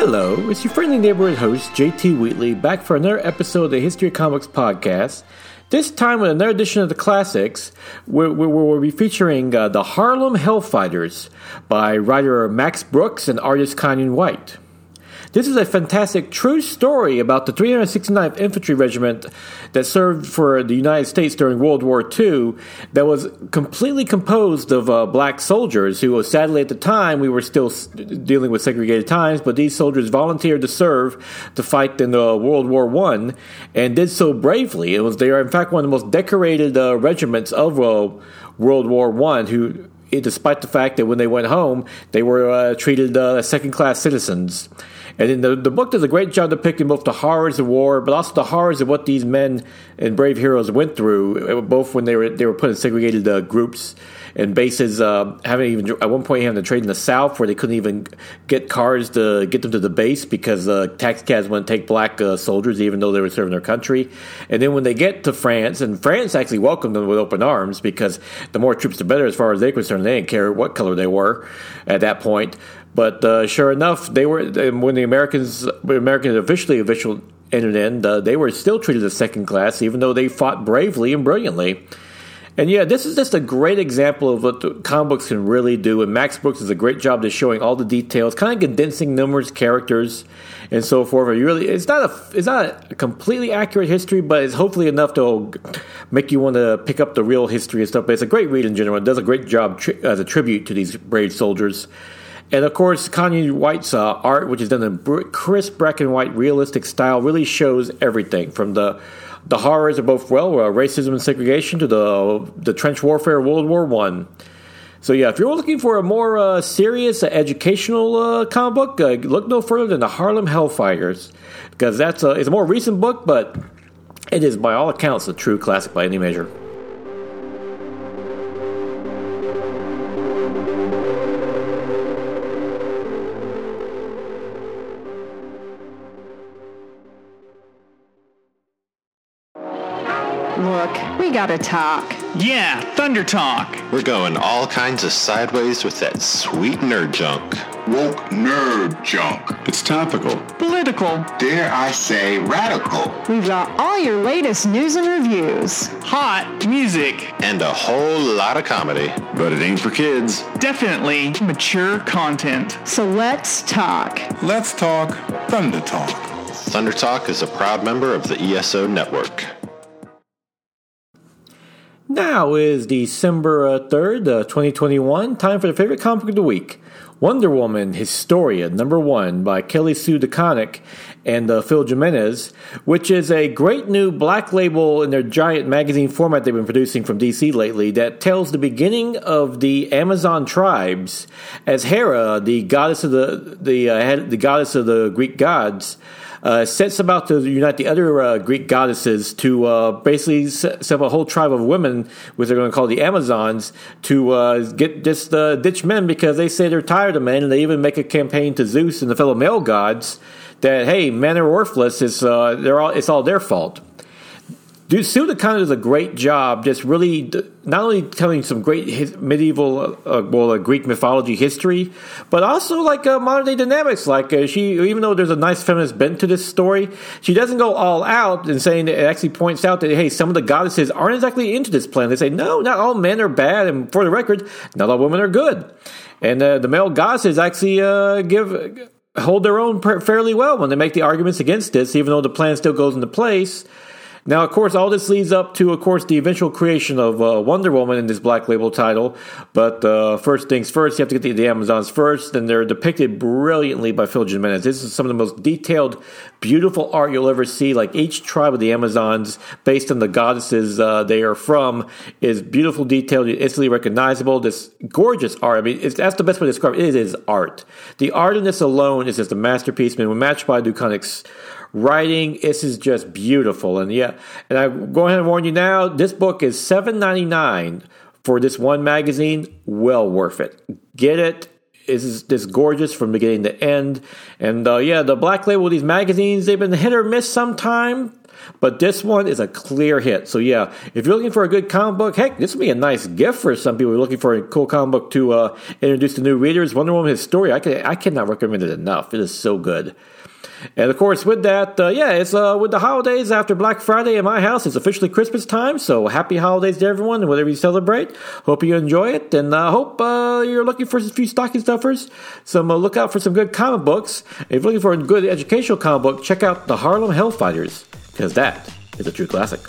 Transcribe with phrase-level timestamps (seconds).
[0.00, 4.08] Hello, it's your friendly neighborhood host, JT Wheatley, back for another episode of the History
[4.08, 5.24] of Comics podcast.
[5.68, 7.70] This time with another edition of the classics,
[8.06, 11.28] where, we'll be featuring uh, The Harlem Hellfighters
[11.68, 14.56] by writer Max Brooks and artist Caanan White.
[15.32, 19.26] This is a fantastic true story about the 369th Infantry Regiment
[19.74, 22.54] that served for the United States during World War II
[22.94, 27.42] that was completely composed of uh, black soldiers who, sadly, at the time, we were
[27.42, 32.34] still dealing with segregated times, but these soldiers volunteered to serve to fight in uh,
[32.34, 33.32] World War I
[33.72, 34.96] and did so bravely.
[34.96, 38.08] It was they are, in fact, one of the most decorated uh, regiments of uh,
[38.58, 42.74] World War I who despite the fact that when they went home, they were uh,
[42.74, 44.68] treated uh, as second class citizens.
[45.18, 48.00] And in the, the book does a great job depicting both the horrors of war,
[48.00, 49.64] but also the horrors of what these men
[49.98, 53.28] and brave heroes went through, uh, both when they were they were put in segregated
[53.28, 53.94] uh, groups
[54.34, 55.00] and bases.
[55.00, 57.76] Uh, having even at one point having to trade in the South where they couldn't
[57.76, 58.06] even
[58.46, 62.20] get cars to get them to the base because uh, taxi cabs wouldn't take black
[62.20, 64.08] uh, soldiers even though they were serving their country.
[64.48, 67.80] And then when they get to France, and France actually welcomed them with open arms
[67.80, 68.20] because
[68.52, 70.04] the more troops the better as far as they're concerned.
[70.04, 71.46] They didn't care what color they were
[71.86, 72.56] at that point.
[72.94, 77.22] But uh, sure enough, they were when the Americans, when Americans officially official
[77.52, 81.12] entered in, uh, they were still treated as second class, even though they fought bravely
[81.12, 81.86] and brilliantly.
[82.60, 86.02] And yeah, this is just a great example of what comic books can really do.
[86.02, 89.14] And Max Brooks does a great job just showing all the details, kind of condensing
[89.14, 90.26] numerous characters
[90.70, 91.38] and so forth.
[91.38, 95.14] You really, it's not a, it's not a completely accurate history, but it's hopefully enough
[95.14, 95.50] to
[96.10, 98.04] make you want to pick up the real history and stuff.
[98.04, 98.98] But it's a great read in general.
[98.98, 101.88] It does a great job tri- as a tribute to these brave soldiers.
[102.52, 104.98] And of course, Caanan White's uh, art, which is done in
[105.32, 109.00] crisp black and white realistic style, really shows everything from the
[109.46, 113.46] the horrors of both well uh, racism and segregation to the the trench warfare of
[113.46, 114.28] World War One.
[115.02, 119.00] So yeah, if you're looking for a more uh, serious uh, educational uh, comic book,
[119.00, 121.32] uh, look no further than the Harlem Hellfighters,
[121.70, 123.56] because that's a, it's a more recent book, but
[124.30, 126.50] it is by all accounts a true classic by any measure.
[141.40, 142.14] Gotta talk.
[142.36, 143.74] Yeah, Thunder Talk.
[143.90, 147.54] We're going all kinds of sideways with that sweet nerd junk.
[147.88, 149.40] Woke nerd junk.
[149.66, 150.36] It's topical.
[150.58, 151.24] Political.
[151.38, 153.10] Dare I say radical.
[153.28, 155.86] We've got all your latest news and reviews.
[156.02, 157.32] Hot music.
[157.42, 159.10] And a whole lot of comedy.
[159.34, 160.42] But it ain't for kids.
[160.58, 162.78] Definitely mature content.
[162.84, 164.20] So let's talk.
[164.42, 165.16] Let's talk
[165.48, 166.10] Thunder Talk.
[166.50, 169.59] Thunder Talk is a proud member of the ESO network.
[172.12, 175.36] Now is December uh, 3rd, uh, 2021.
[175.36, 176.80] Time for the favorite comic of the week
[177.20, 180.80] Wonder Woman Historia, number one, by Kelly Sue DeConnick
[181.26, 182.54] and uh, Phil Jimenez,
[182.86, 187.04] which is a great new black label in their giant magazine format they've been producing
[187.04, 191.26] from DC lately that tells the beginning of the Amazon tribes
[191.66, 195.98] as Hera, the goddess of the the, uh, the goddess of the Greek gods
[196.42, 201.00] uh, sets about to unite the other uh, Greek goddesses to uh, basically set up
[201.00, 203.72] a whole tribe of women, which they're going to call the Amazons,
[204.02, 207.62] to uh, get just ditch men because they say they're tired of men, and they
[207.62, 210.18] even make a campaign to Zeus and the fellow male gods
[210.60, 212.02] that hey, men are worthless.
[212.02, 213.80] It's uh, they're all it's all their fault.
[214.90, 217.30] Dude, Suda kind of does a great job, just really
[217.64, 219.84] not only telling some great his, medieval, uh,
[220.18, 221.92] uh, well, uh, Greek mythology history,
[222.28, 224.08] but also like uh, modern day dynamics.
[224.08, 226.88] Like uh, she, even though there's a nice feminist bent to this story,
[227.20, 230.34] she doesn't go all out and saying it actually points out that hey, some of
[230.34, 232.08] the goddesses aren't exactly into this plan.
[232.08, 235.20] They say no, not all men are bad, and for the record, not all women
[235.20, 235.72] are good.
[236.22, 237.76] And uh, the male goddesses actually
[238.24, 242.20] give hold their own fairly well when they make the arguments against this, even though
[242.20, 243.64] the plan still goes into place.
[244.30, 247.40] Now, of course, all this leads up to, of course, the eventual creation of uh,
[247.40, 249.16] Wonder Woman in this Black Label title.
[249.54, 252.64] But uh, first things first, you have to get the, the, Amazons first, and they're
[252.64, 254.62] depicted brilliantly by Phil Jimenez.
[254.62, 256.00] This is some of the most detailed,
[256.38, 257.74] beautiful art you'll ever see.
[257.74, 261.88] Like each tribe of the Amazons, based on the goddesses uh, they are from,
[262.20, 264.38] is beautiful, detailed, instantly recognizable.
[264.38, 265.58] This gorgeous art.
[265.58, 266.82] I mean, that's the best way to describe it.
[266.82, 267.64] It is art.
[267.98, 269.94] The art in this alone is just a masterpiece.
[269.94, 271.24] I mean, when matched by DeConnick's
[271.72, 272.38] writing.
[272.42, 273.78] This is just beautiful.
[273.78, 274.14] And yeah,
[274.48, 277.82] and I go ahead and warn you now, this book is seven ninety nine
[278.24, 279.46] for this one magazine.
[279.66, 280.62] Well worth it.
[280.96, 281.48] Get it.
[281.86, 284.00] This is this gorgeous from beginning to end.
[284.38, 288.12] And uh, yeah, the black label these magazines, they've been hit or miss sometime.
[288.60, 290.28] but this one is a clear hit.
[290.28, 292.74] So yeah, if you're looking for a good comic book, heck, this would be a
[292.74, 295.58] nice gift for some people who are looking for a cool comic book to uh,
[295.80, 296.74] introduce to new readers.
[296.74, 299.14] Wonder Woman Historia, I can I cannot recommend it enough.
[299.14, 299.94] It is so good.
[300.76, 304.16] And of course, with that, uh, yeah, it's uh, with the holidays after Black Friday
[304.16, 304.66] in my house.
[304.66, 308.14] It's officially Christmas time, so happy holidays to everyone, whatever you celebrate.
[308.44, 312.10] Hope you enjoy it, and I uh, hope you're looking for a few stocking stuffers.
[312.44, 314.22] Some uh, look out for some good comic books.
[314.48, 318.34] If you're looking for a good educational comic book, check out the Harlem Hellfighters, because
[318.34, 318.68] that
[318.98, 319.60] is a true classic.